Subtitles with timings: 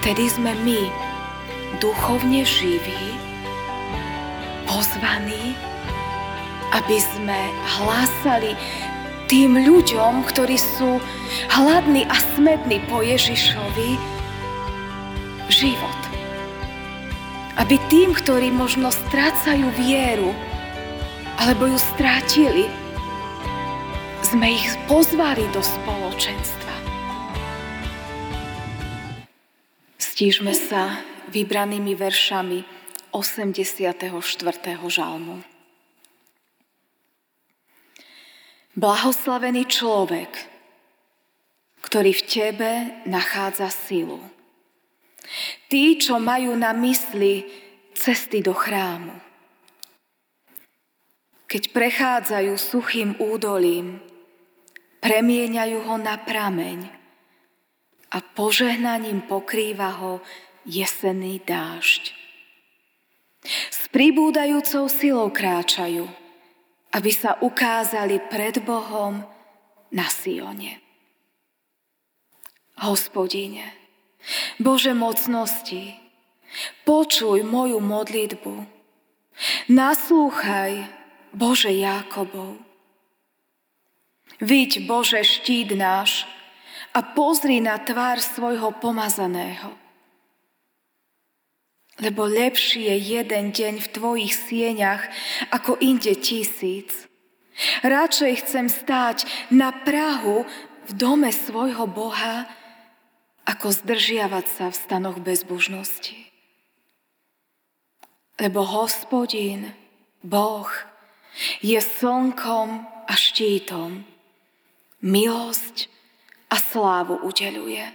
[0.00, 0.88] vtedy sme my
[1.76, 3.20] duchovne živí,
[4.64, 5.52] pozvaní,
[6.72, 7.36] aby sme
[7.76, 8.56] hlásali
[9.28, 10.98] tým ľuďom, ktorí sú
[11.52, 14.00] hladní a smední po Ježišovi,
[15.52, 16.00] život.
[17.60, 20.32] Aby tým, ktorí možno strácajú vieru,
[21.36, 22.72] alebo ju strátili,
[24.24, 26.59] sme ich pozvali do spoločenstva.
[30.20, 31.00] Stížme sa
[31.32, 32.60] vybranými veršami
[33.08, 34.04] 84.
[34.84, 35.40] žalmu.
[38.76, 40.28] Blahoslavený človek,
[41.80, 42.70] ktorý v tebe
[43.08, 44.20] nachádza silu.
[45.72, 47.48] Tí, čo majú na mysli
[47.96, 49.16] cesty do chrámu.
[51.48, 54.04] Keď prechádzajú suchým údolím,
[55.00, 56.99] premieňajú ho na prameň
[58.10, 60.12] a požehnaním pokrýva ho
[60.66, 62.12] jesenný dážď.
[63.70, 66.10] S pribúdajúcou silou kráčajú–
[66.90, 69.22] aby sa ukázali pred Bohom
[69.94, 70.82] na Sione.
[72.80, 73.76] Hospodine,
[74.58, 75.94] Bože mocnosti,
[76.88, 78.54] počuj moju modlitbu,
[79.70, 80.88] naslúchaj,
[81.30, 82.58] Bože Jákobov.
[84.40, 86.24] Vidť, Bože, štít náš
[86.94, 89.80] a pozri na tvár svojho pomazaného
[92.00, 95.04] lebo lepší je jeden deň v tvojich sieňach
[95.52, 97.06] ako inde tisíc.
[97.84, 100.48] Radšej chcem stáť na Prahu
[100.88, 102.48] v dome svojho Boha,
[103.44, 106.16] ako zdržiavať sa v stanoch bezbožnosti.
[108.40, 109.76] Lebo hospodin,
[110.24, 110.72] Boh,
[111.60, 114.08] je slnkom a štítom,
[115.04, 115.92] milosť
[116.50, 117.86] a slávu udeluje.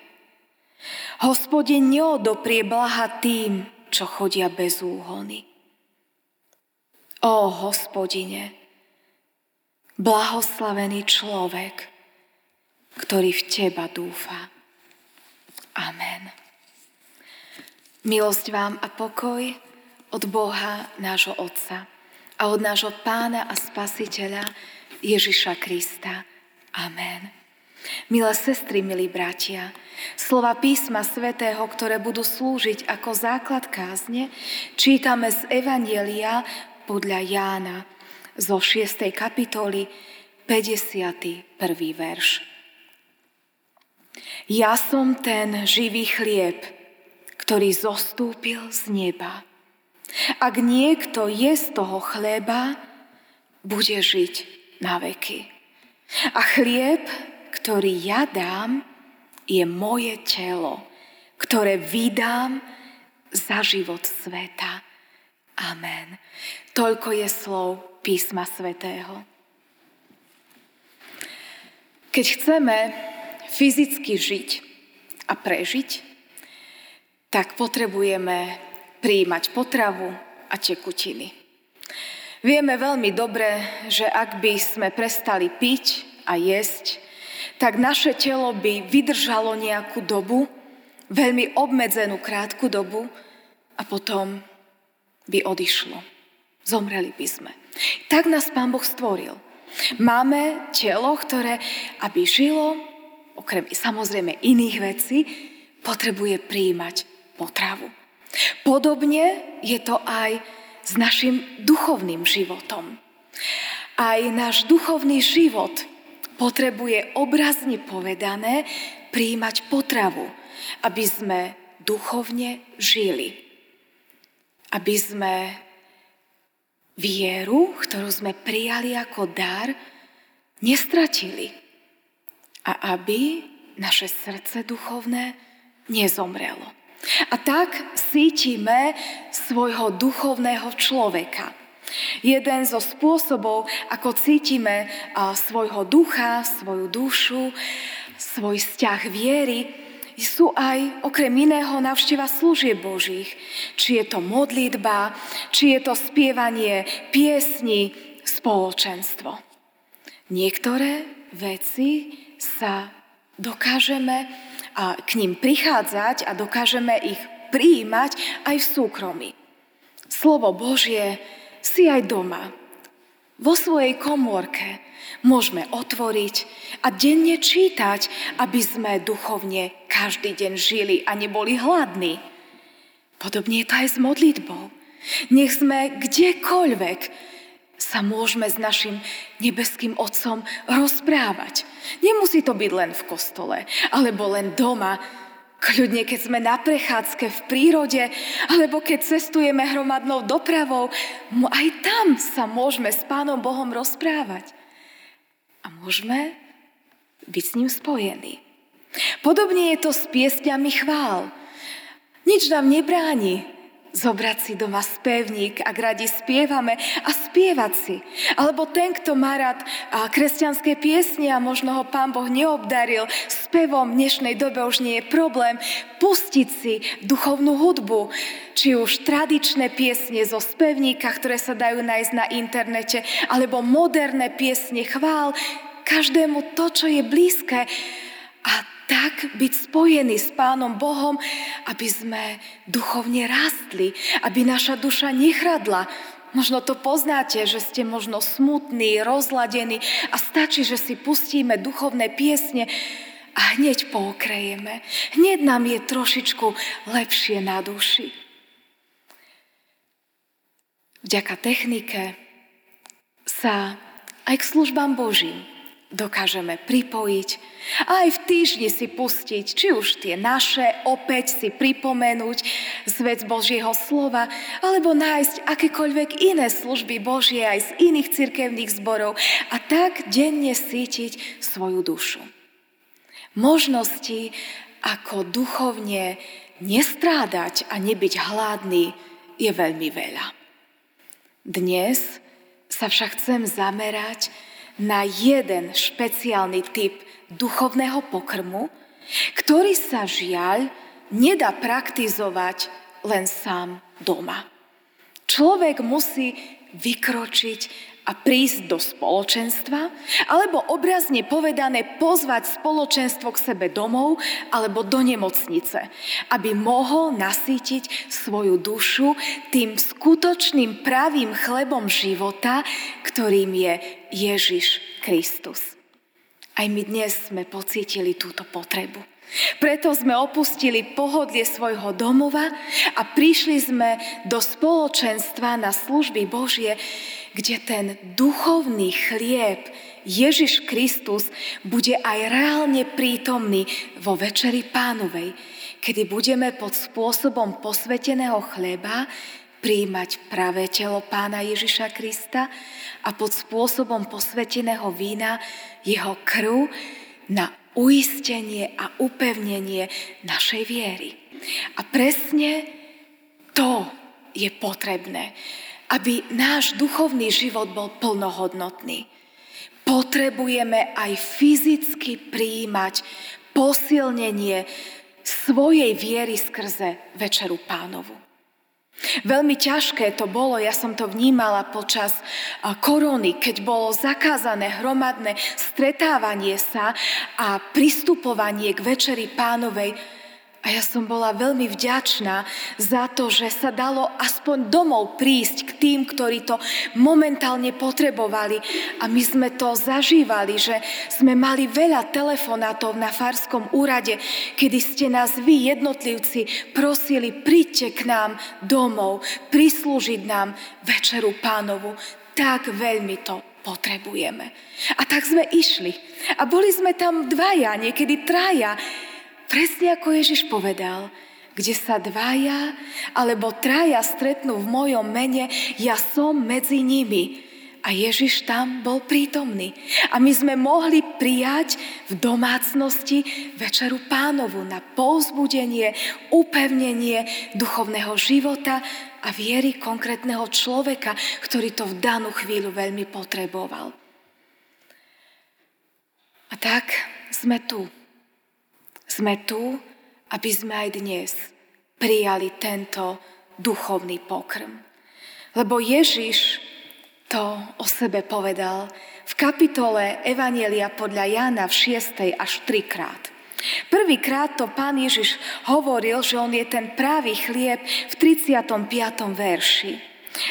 [1.20, 5.48] Hospodin neodoprie blaha tým, čo chodia bez úhony.
[7.24, 8.54] Ó, hospodine,
[9.98, 11.90] blahoslavený človek,
[13.00, 14.52] ktorý v teba dúfa.
[15.76, 16.32] Amen.
[18.06, 19.42] Milosť vám a pokoj
[20.14, 21.90] od Boha, nášho Otca
[22.38, 24.46] a od nášho Pána a Spasiteľa
[25.02, 26.24] Ježiša Krista.
[26.78, 27.45] Amen.
[28.10, 29.74] Milé sestry, milí bratia,
[30.18, 34.34] slova písma svätého, ktoré budú slúžiť ako základ kázne,
[34.78, 36.42] čítame z Evanielia
[36.90, 37.78] podľa Jána
[38.38, 39.10] zo 6.
[39.14, 39.88] kapitoly
[40.46, 41.46] 51.
[41.96, 42.44] verš.
[44.46, 46.62] Ja som ten živý chlieb,
[47.42, 49.46] ktorý zostúpil z neba.
[50.40, 52.78] Ak niekto je z toho chleba,
[53.66, 54.34] bude žiť
[54.80, 55.50] na veky.
[56.38, 57.02] A chlieb,
[57.66, 58.86] ktorý ja dám,
[59.50, 60.86] je moje telo,
[61.42, 62.62] ktoré vydám
[63.34, 64.86] za život sveta.
[65.74, 66.22] Amen.
[66.78, 69.26] Toľko je slov písma svätého.
[72.14, 72.78] Keď chceme
[73.50, 74.50] fyzicky žiť
[75.26, 75.90] a prežiť,
[77.34, 78.62] tak potrebujeme
[79.02, 80.14] príjmať potravu
[80.54, 81.34] a tekutiny.
[82.46, 83.58] Vieme veľmi dobre,
[83.90, 87.05] že ak by sme prestali piť a jesť,
[87.62, 90.48] tak naše telo by vydržalo nejakú dobu,
[91.10, 93.08] veľmi obmedzenú krátku dobu
[93.78, 94.42] a potom
[95.30, 96.02] by odišlo.
[96.66, 97.52] Zomreli by sme.
[98.10, 99.38] Tak nás Pán Boh stvoril.
[100.00, 101.60] Máme telo, ktoré,
[102.00, 102.80] aby žilo,
[103.36, 105.18] okrem samozrejme iných vecí,
[105.84, 107.06] potrebuje príjmať
[107.36, 107.92] potravu.
[108.64, 110.40] Podobne je to aj
[110.82, 112.98] s našim duchovným životom.
[113.96, 115.72] Aj náš duchovný život
[116.36, 118.68] potrebuje obrazne povedané
[119.12, 120.28] príjmať potravu,
[120.84, 121.40] aby sme
[121.82, 123.36] duchovne žili.
[124.76, 125.36] Aby sme
[127.00, 129.72] vieru, ktorú sme prijali ako dar,
[130.64, 131.52] nestratili.
[132.66, 133.46] A aby
[133.78, 135.36] naše srdce duchovné
[135.92, 136.66] nezomrelo.
[137.30, 138.98] A tak cítime
[139.30, 141.65] svojho duchovného človeka.
[142.26, 147.54] Jeden zo spôsobov, ako cítime svojho ducha, svoju dušu,
[148.18, 149.70] svoj vzťah viery,
[150.16, 153.36] sú aj okrem iného navšteva služieb Božích.
[153.76, 155.12] Či je to modlitba,
[155.52, 157.92] či je to spievanie piesni,
[158.24, 159.36] spoločenstvo.
[160.32, 161.04] Niektoré
[161.36, 162.90] veci sa
[163.36, 164.32] dokážeme
[165.04, 167.20] k ním prichádzať a dokážeme ich
[167.52, 168.16] prijímať
[168.48, 169.30] aj v súkromí.
[170.08, 171.20] Slovo Božie
[171.66, 172.54] si aj doma.
[173.36, 174.80] vo svojej komórke
[175.26, 176.36] môžeme otvoriť
[176.86, 178.08] a denne čítať,
[178.40, 182.22] aby sme duchovne každý deň žili a neboli hladní.
[183.20, 184.72] Podobne je to aj s modlitbou.
[185.36, 187.00] Nech sme kdekoľvek
[187.76, 189.04] sa môžeme s našim
[189.44, 191.68] nebeským Otcom rozprávať.
[192.00, 194.98] Nemusí to byť len v kostole, alebo len doma,
[195.66, 198.04] Kľudne, keď sme na prechádzke v prírode,
[198.54, 200.94] alebo keď cestujeme hromadnou dopravou,
[201.34, 204.54] aj tam sa môžeme s Pánom Bohom rozprávať.
[205.66, 206.38] A môžeme
[207.26, 208.46] byť s ním spojení.
[209.26, 211.34] Podobne je to s piesňami chvál.
[212.30, 213.55] Nič nám nebráni
[213.96, 217.96] zobrať si doma spevník, ak radi spievame a spievať si.
[218.36, 219.64] Alebo ten, kto má rád
[220.12, 225.08] kresťanské piesne a možno ho pán Boh neobdaril, spevom v dnešnej dobe už nie je
[225.08, 225.56] problém,
[226.04, 228.12] pustiť si duchovnú hudbu,
[228.52, 234.84] či už tradičné piesne zo spevníka, ktoré sa dajú nájsť na internete, alebo moderné piesne
[234.84, 235.32] chvál,
[235.88, 237.64] každému to, čo je blízke.
[238.44, 238.54] A
[238.86, 241.18] tak byť spojený s Pánom Bohom,
[241.66, 242.38] aby sme
[242.70, 245.90] duchovne rástli, aby naša duša nechradla.
[246.36, 249.80] Možno to poznáte, že ste možno smutní, rozladení
[250.12, 252.68] a stačí, že si pustíme duchovné piesne
[253.36, 254.84] a hneď pookrejeme.
[255.16, 256.46] Hneď nám je trošičku
[256.92, 258.12] lepšie na duši.
[261.06, 262.18] Vďaka technike
[263.24, 263.78] sa
[264.26, 265.55] aj k službám Božím
[265.96, 267.56] dokážeme pripojiť
[267.90, 272.38] aj v týždni si pustiť, či už tie naše, opäť si pripomenúť
[272.86, 274.30] z vec Božieho slova,
[274.62, 279.18] alebo nájsť akékoľvek iné služby Božie aj z iných cirkevných zborov
[279.50, 282.22] a tak denne sítiť svoju dušu.
[283.34, 284.30] Možnosti,
[284.86, 286.22] ako duchovne
[286.62, 288.94] nestrádať a nebyť hladný,
[289.36, 290.26] je veľmi veľa.
[291.44, 292.22] Dnes
[292.70, 294.32] sa však chcem zamerať
[294.82, 297.00] na jeden špeciálny typ
[297.32, 298.68] duchovného pokrmu,
[299.40, 300.68] ktorý sa žiaľ
[301.14, 302.68] nedá praktizovať
[303.06, 304.44] len sám doma.
[305.26, 306.36] Človek musí
[306.76, 309.90] vykročiť a prísť do spoločenstva,
[310.30, 314.22] alebo obrazne povedané pozvať spoločenstvo k sebe domov
[314.54, 315.90] alebo do nemocnice,
[316.30, 319.18] aby mohol nasýtiť svoju dušu
[319.50, 322.62] tým skutočným pravým chlebom života,
[323.10, 323.74] ktorým je
[324.14, 325.74] Ježiš Kristus.
[326.56, 329.02] Aj my dnes sme pocítili túto potrebu.
[329.58, 332.46] Preto sme opustili pohodlie svojho domova
[332.94, 333.98] a prišli sme
[334.30, 336.78] do spoločenstva na služby Božie,
[337.36, 337.86] kde ten
[338.16, 339.68] duchovný chlieb
[340.08, 341.28] Ježiš Kristus
[341.68, 343.68] bude aj reálne prítomný
[344.00, 345.36] vo Večeri Pánovej,
[345.84, 349.04] kedy budeme pod spôsobom posveteného chleba
[349.60, 352.48] príjmať pravé telo Pána Ježiša Krista
[353.04, 355.42] a pod spôsobom posveteného vína
[355.84, 356.72] jeho krv
[357.28, 359.92] na uistenie a upevnenie
[360.24, 361.20] našej viery.
[361.76, 362.64] A presne
[363.52, 363.84] to
[364.32, 365.36] je potrebné
[365.90, 369.06] aby náš duchovný život bol plnohodnotný.
[369.86, 373.06] Potrebujeme aj fyzicky prijímať
[373.54, 374.66] posilnenie
[375.22, 378.14] svojej viery skrze Večeru pánovu.
[379.28, 382.16] Veľmi ťažké to bolo, ja som to vnímala počas
[382.80, 386.96] korony, keď bolo zakázané hromadné stretávanie sa
[387.36, 390.00] a pristupovanie k Večeri pánovej
[390.66, 392.42] a ja som bola veľmi vďačná
[392.82, 396.58] za to, že sa dalo aspoň domov prísť k tým, ktorí to
[396.98, 398.58] momentálne potrebovali.
[398.98, 400.82] A my sme to zažívali, že
[401.14, 404.18] sme mali veľa telefonátov na Farskom úrade,
[404.58, 408.34] kedy ste nás vy, jednotlivci, prosili, príďte k nám
[408.66, 409.22] domov,
[409.54, 411.94] prislúžiť nám večeru pánovu.
[412.34, 414.46] Tak veľmi to potrebujeme.
[414.98, 415.94] A tak sme išli.
[416.38, 418.78] A boli sme tam dvaja, niekedy traja.
[419.46, 421.14] Presne ako Ježiš povedal,
[421.56, 422.76] kde sa dvaja
[423.16, 425.48] alebo traja stretnú v mojom mene,
[425.80, 427.46] ja som medzi nimi.
[427.86, 429.70] A Ježiš tam bol prítomný.
[430.10, 431.78] A my sme mohli prijať
[432.10, 433.22] v domácnosti
[433.62, 435.94] večeru pánovu na povzbudenie,
[436.34, 438.82] upevnenie duchovného života
[439.22, 441.14] a viery konkrétneho človeka,
[441.46, 443.94] ktorý to v danú chvíľu veľmi potreboval.
[446.50, 446.90] A tak
[447.30, 447.86] sme tu
[449.08, 449.78] sme tu,
[450.34, 451.32] aby sme aj dnes
[451.96, 453.22] prijali tento
[453.56, 454.84] duchovný pokrm.
[455.56, 456.60] Lebo Ježiš
[457.32, 458.92] to o sebe povedal
[459.26, 462.36] v kapitole Evanielia podľa Jána v 6.
[462.36, 463.24] až 3 krát.
[463.90, 468.86] Prvýkrát to pán Ježiš hovoril, že on je ten pravý chlieb v 35.
[469.34, 469.94] verši.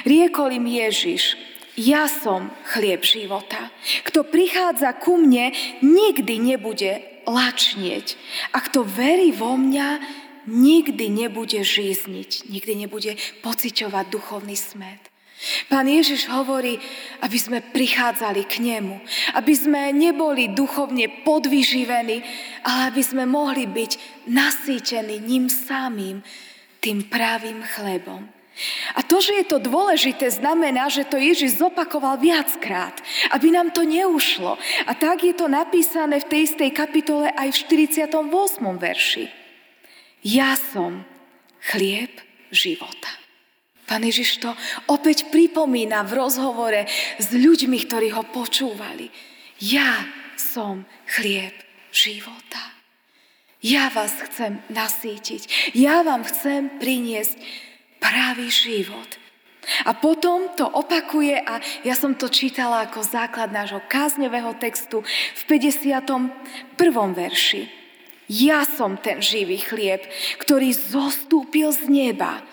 [0.08, 1.37] Riekol im Ježiš,
[1.78, 3.70] ja som chlieb života.
[4.02, 5.52] Kto prichádza ku mne,
[5.84, 8.16] nikdy nebude lačnieť.
[8.52, 9.88] A kto verí vo mňa,
[10.48, 15.00] nikdy nebude žízniť, nikdy nebude pociťovať duchovný smet.
[15.68, 16.80] Pán Ježiš hovorí,
[17.20, 18.96] aby sme prichádzali k nemu,
[19.36, 22.24] aby sme neboli duchovne podvyživení,
[22.64, 26.24] ale aby sme mohli byť nasýtení ním samým,
[26.80, 28.28] tým pravým chlebom.
[28.94, 32.94] A to, že je to dôležité, znamená, že to Ježiš zopakoval viackrát,
[33.34, 34.54] aby nám to neušlo.
[34.87, 38.14] A tak je to napísané v tej istej kapitole aj v 48.
[38.78, 39.26] verši.
[40.23, 41.02] Ja som
[41.61, 42.14] chlieb
[42.54, 43.11] života.
[43.84, 44.50] Pán Ježiš to
[44.88, 46.88] opäť pripomína v rozhovore
[47.20, 49.12] s ľuďmi, ktorí ho počúvali.
[49.61, 50.08] Ja
[50.40, 51.52] som chlieb
[51.92, 52.75] života.
[53.61, 55.73] Ja vás chcem nasítiť.
[55.76, 57.37] Ja vám chcem priniesť
[58.04, 59.16] pravý život.
[59.88, 61.56] A potom to opakuje a
[61.88, 66.28] ja som to čítala ako základ nášho kázňového textu v 51.
[67.16, 67.73] verši.
[68.28, 70.04] Ja som ten živý chlieb,
[70.37, 72.44] ktorý zostúpil z neba.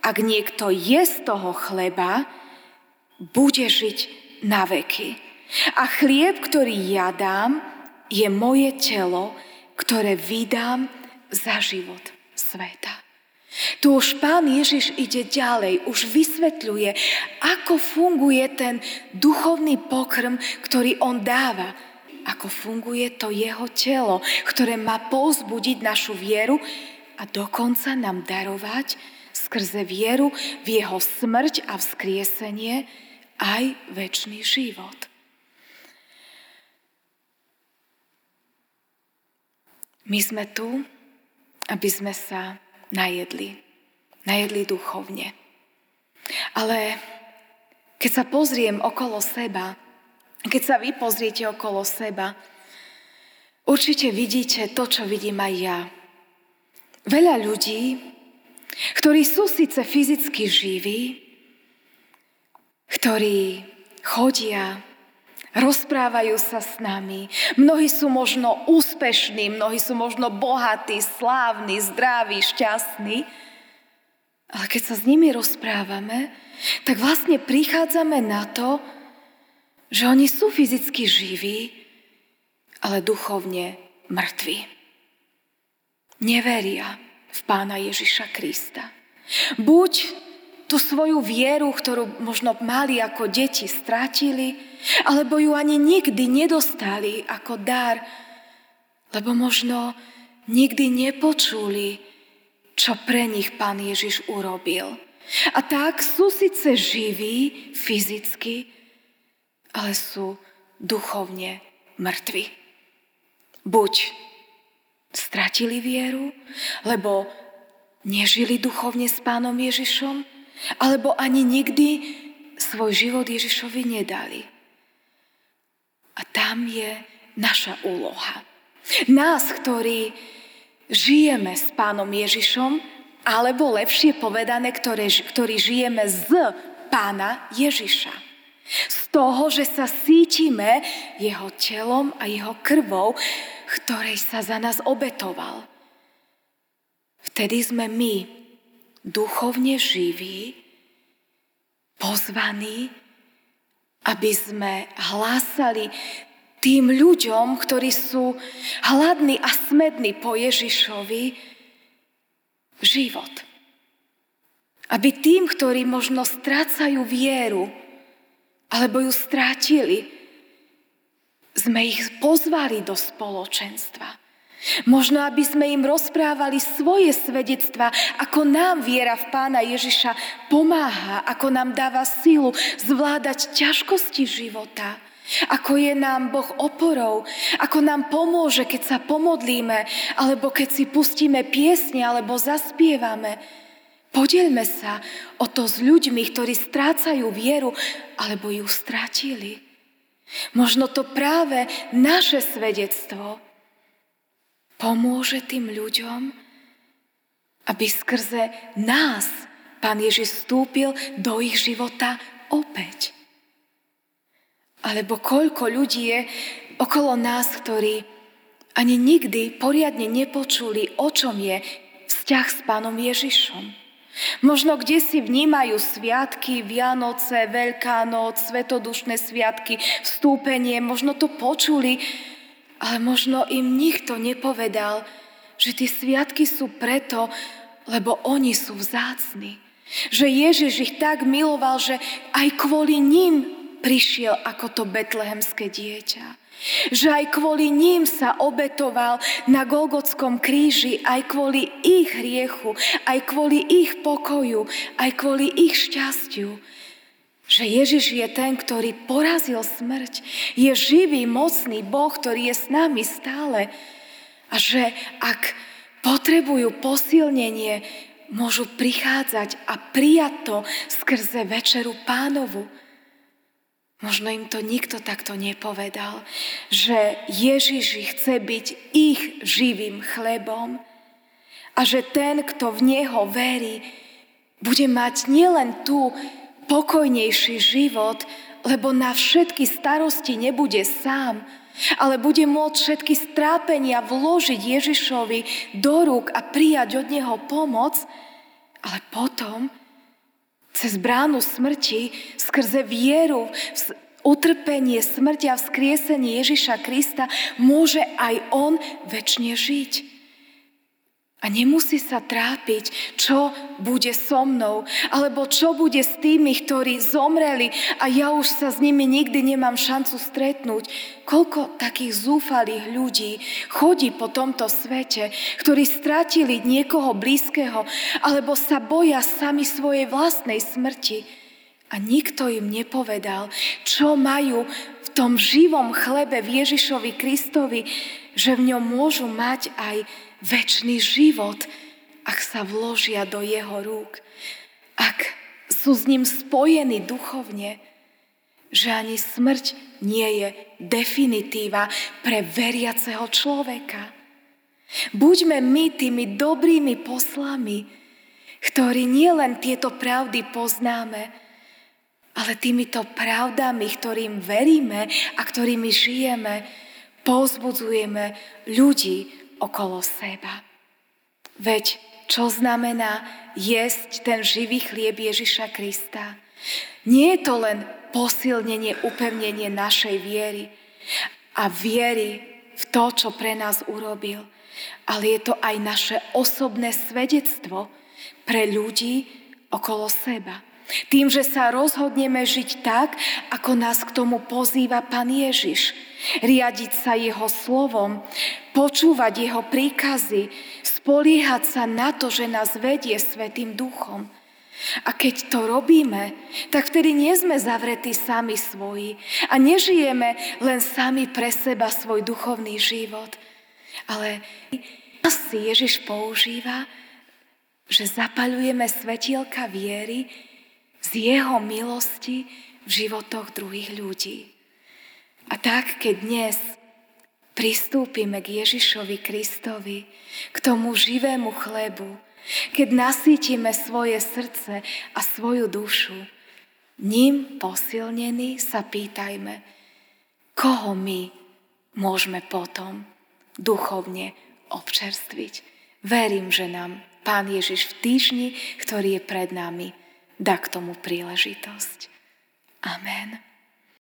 [0.00, 2.24] Ak niekto je z toho chleba,
[3.20, 3.98] bude žiť
[4.48, 5.20] na veky.
[5.76, 7.60] A chlieb, ktorý ja dám,
[8.08, 9.36] je moje telo,
[9.76, 10.88] ktoré vydám
[11.28, 12.00] za život
[12.32, 13.05] sveta.
[13.80, 16.90] Tu už pán Ježiš ide ďalej, už vysvetľuje,
[17.40, 18.84] ako funguje ten
[19.16, 21.72] duchovný pokrm, ktorý on dáva.
[22.26, 26.58] Ako funguje to jeho telo, ktoré má povzbudiť našu vieru
[27.16, 28.98] a dokonca nám darovať
[29.32, 30.34] skrze vieru
[30.66, 32.84] v jeho smrť a vzkriesenie
[33.38, 34.96] aj väčší život.
[40.06, 40.86] My sme tu,
[41.66, 43.58] aby sme sa najedli.
[44.26, 45.32] Najedli duchovne.
[46.58, 46.98] Ale
[47.96, 49.78] keď sa pozriem okolo seba,
[50.46, 52.34] keď sa vy pozriete okolo seba,
[53.66, 55.78] určite vidíte to, čo vidím aj ja.
[57.06, 57.98] Veľa ľudí,
[58.98, 61.00] ktorí sú síce fyzicky živí,
[62.90, 63.62] ktorí
[64.02, 64.82] chodia,
[65.56, 67.32] rozprávajú sa s nami.
[67.56, 73.24] Mnohí sú možno úspešní, mnohí sú možno bohatí, slávni, zdraví, šťastní.
[74.52, 76.30] Ale keď sa s nimi rozprávame,
[76.84, 78.78] tak vlastne prichádzame na to,
[79.88, 81.58] že oni sú fyzicky živí,
[82.84, 83.80] ale duchovne
[84.12, 84.68] mŕtvi.
[86.20, 86.96] Neveria
[87.32, 88.92] v pána Ježiša Krista.
[89.58, 90.06] Buď
[90.66, 94.58] tú svoju vieru, ktorú možno mali ako deti, strátili,
[95.04, 98.00] alebo ju ani nikdy nedostali ako dar,
[99.14, 99.94] lebo možno
[100.46, 101.98] nikdy nepočuli,
[102.76, 104.94] čo pre nich Pán Ježiš urobil.
[105.56, 108.70] A tak sú síce živí fyzicky,
[109.74, 110.38] ale sú
[110.78, 111.64] duchovne
[111.98, 112.46] mŕtvi.
[113.66, 114.12] Buď
[115.10, 116.30] stratili vieru,
[116.86, 117.26] lebo
[118.06, 120.22] nežili duchovne s Pánom Ježišom,
[120.78, 121.88] alebo ani nikdy
[122.56, 124.46] svoj život Ježišovi nedali.
[126.16, 126.96] A tam je
[127.36, 128.40] naša úloha.
[129.12, 130.14] Nás, ktorí
[130.88, 132.80] žijeme s Pánom Ježišom,
[133.26, 136.54] alebo lepšie povedané, ktoré, ktorí žijeme z
[136.88, 138.14] Pána Ježiša.
[138.66, 140.82] Z toho, že sa cítime
[141.18, 143.14] jeho telom a jeho krvou,
[143.66, 145.66] ktorej sa za nás obetoval.
[147.22, 148.26] Vtedy sme my
[149.02, 150.54] duchovne živí,
[151.98, 152.90] pozvaní,
[154.06, 155.90] aby sme hlásali
[156.62, 158.38] tým ľuďom, ktorí sú
[158.86, 161.36] hladní a smední po Ježišovi,
[162.82, 163.34] život.
[164.86, 167.66] Aby tým, ktorí možno strácajú vieru,
[168.70, 170.10] alebo ju strátili,
[171.56, 174.25] sme ich pozvali do spoločenstva.
[174.86, 180.12] Možno, aby sme im rozprávali svoje svedectva, ako nám viera v Pána Ježiša
[180.50, 182.50] pomáha, ako nám dáva sílu
[182.82, 184.98] zvládať ťažkosti života,
[185.50, 187.26] ako je nám Boh oporou,
[187.58, 189.86] ako nám pomôže, keď sa pomodlíme,
[190.18, 193.38] alebo keď si pustíme piesne, alebo zaspievame.
[194.14, 195.02] Podelme sa
[195.42, 197.74] o to s ľuďmi, ktorí strácajú vieru,
[198.16, 199.60] alebo ju strátili.
[200.58, 203.45] Možno to práve naše svedectvo
[204.76, 206.32] pomôže tým ľuďom,
[207.66, 209.26] aby skrze nás
[209.76, 212.16] Pán Ježiš vstúpil do ich života
[212.48, 213.12] opäť.
[214.86, 216.20] Alebo koľko ľudí je
[216.80, 218.06] okolo nás, ktorí
[218.76, 221.60] ani nikdy poriadne nepočuli, o čom je
[222.06, 223.72] vzťah s Pánom Ježišom.
[224.40, 232.00] Možno kde si vnímajú sviatky, Vianoce, Veľká noc, Svetodušné sviatky, vstúpenie, možno to počuli,
[232.80, 235.04] ale možno im nikto nepovedal,
[235.56, 237.32] že tie sviatky sú preto,
[237.88, 239.56] lebo oni sú vzácni.
[240.10, 241.96] Že Ježiš ich tak miloval, že
[242.34, 243.46] aj kvôli ním
[243.80, 246.26] prišiel ako to betlehemské dieťa.
[246.90, 253.60] Že aj kvôli ním sa obetoval na Golgotskom kríži, aj kvôli ich hriechu, aj kvôli
[253.62, 254.64] ich pokoju,
[254.96, 256.56] aj kvôli ich šťastiu.
[257.46, 260.22] Že Ježiš je ten, ktorý porazil smrť.
[260.58, 263.70] Je živý, mocný Boh, ktorý je s nami stále.
[264.50, 264.90] A že
[265.22, 265.54] ak
[266.02, 267.86] potrebujú posilnenie,
[268.30, 270.56] môžu prichádzať a prijať to
[270.90, 272.66] skrze večeru pánovu.
[274.02, 276.20] Možno im to nikto takto nepovedal,
[276.68, 280.82] že Ježiš chce byť ich živým chlebom
[281.72, 283.80] a že ten, kto v Neho verí,
[284.60, 286.12] bude mať nielen tu
[286.66, 288.22] pokojnejší život,
[288.66, 291.46] lebo na všetky starosti nebude sám,
[292.00, 295.40] ale bude môcť všetky strápenia vložiť Ježišovi
[295.78, 297.94] do rúk a prijať od Neho pomoc,
[298.82, 299.68] ale potom
[300.76, 303.48] cez bránu smrti, skrze vieru,
[304.26, 308.76] utrpenie, smrť a vzkriesenie Ježiša Krista, môže aj on
[309.08, 310.15] väčšine žiť.
[311.46, 314.82] A nemusí sa trápiť, čo bude so mnou,
[315.14, 317.70] alebo čo bude s tými, ktorí zomreli
[318.02, 320.90] a ja už sa s nimi nikdy nemám šancu stretnúť.
[321.22, 323.38] Koľko takých zúfalých ľudí
[323.70, 325.30] chodí po tomto svete,
[325.62, 327.86] ktorí stratili niekoho blízkeho,
[328.26, 331.22] alebo sa boja sami svojej vlastnej smrti.
[331.94, 333.54] A nikto im nepovedal,
[333.86, 334.66] čo majú
[335.06, 337.86] v tom živom chlebe v Ježišovi Kristovi,
[338.34, 341.64] že v ňom môžu mať aj väčší život,
[342.26, 344.18] ak sa vložia do jeho rúk,
[344.98, 345.30] ak
[345.70, 347.78] sú s ním spojení duchovne,
[348.74, 350.48] že ani smrť nie je
[350.82, 351.86] definitíva
[352.26, 354.10] pre veriaceho človeka.
[355.14, 357.86] Buďme my tými dobrými poslami,
[358.62, 361.22] ktorí nielen tieto pravdy poznáme,
[362.36, 366.66] ale týmito pravdami, ktorým veríme a ktorými žijeme,
[367.24, 368.36] pozbudzujeme
[368.70, 370.64] ľudí okolo seba.
[371.56, 376.36] Veď čo znamená jesť ten živý chlieb Ježiša Krista?
[377.06, 380.68] Nie je to len posilnenie, upevnenie našej viery
[381.54, 382.42] a viery
[382.76, 384.42] v to, čo pre nás urobil,
[385.08, 387.88] ale je to aj naše osobné svedectvo
[388.44, 389.24] pre ľudí
[389.70, 390.65] okolo seba.
[391.10, 393.18] Tým, že sa rozhodneme žiť tak,
[393.50, 395.92] ako nás k tomu pozýva Pán Ježiš.
[396.46, 398.22] Riadiť sa Jeho slovom,
[398.70, 400.46] počúvať Jeho príkazy,
[400.86, 404.30] spoliehať sa na to, že nás vedie Svetým duchom.
[405.08, 406.36] A keď to robíme,
[406.68, 409.16] tak vtedy nie sme zavretí sami svoji
[409.48, 413.32] a nežijeme len sami pre seba svoj duchovný život.
[414.04, 414.44] Ale
[415.24, 416.84] nás si Ježiš používa,
[417.88, 420.28] že zapaľujeme svetielka viery,
[421.06, 422.50] z jeho milosti
[422.86, 424.50] v životoch druhých ľudí.
[425.46, 426.58] A tak, keď dnes
[427.54, 430.04] pristúpime k Ježišovi Kristovi,
[430.50, 432.18] k tomu živému chlebu,
[432.74, 434.82] keď nasítime svoje srdce
[435.14, 436.18] a svoju dušu,
[437.02, 439.62] ním posilnení sa pýtajme,
[440.54, 441.30] koho my
[441.98, 443.06] môžeme potom
[443.58, 444.34] duchovne
[444.70, 445.54] občerstviť.
[446.06, 449.90] Verím, že nám Pán Ježiš v týždni, ktorý je pred nami,
[450.36, 452.12] dá k tomu príležitosť.
[452.84, 453.40] Amen.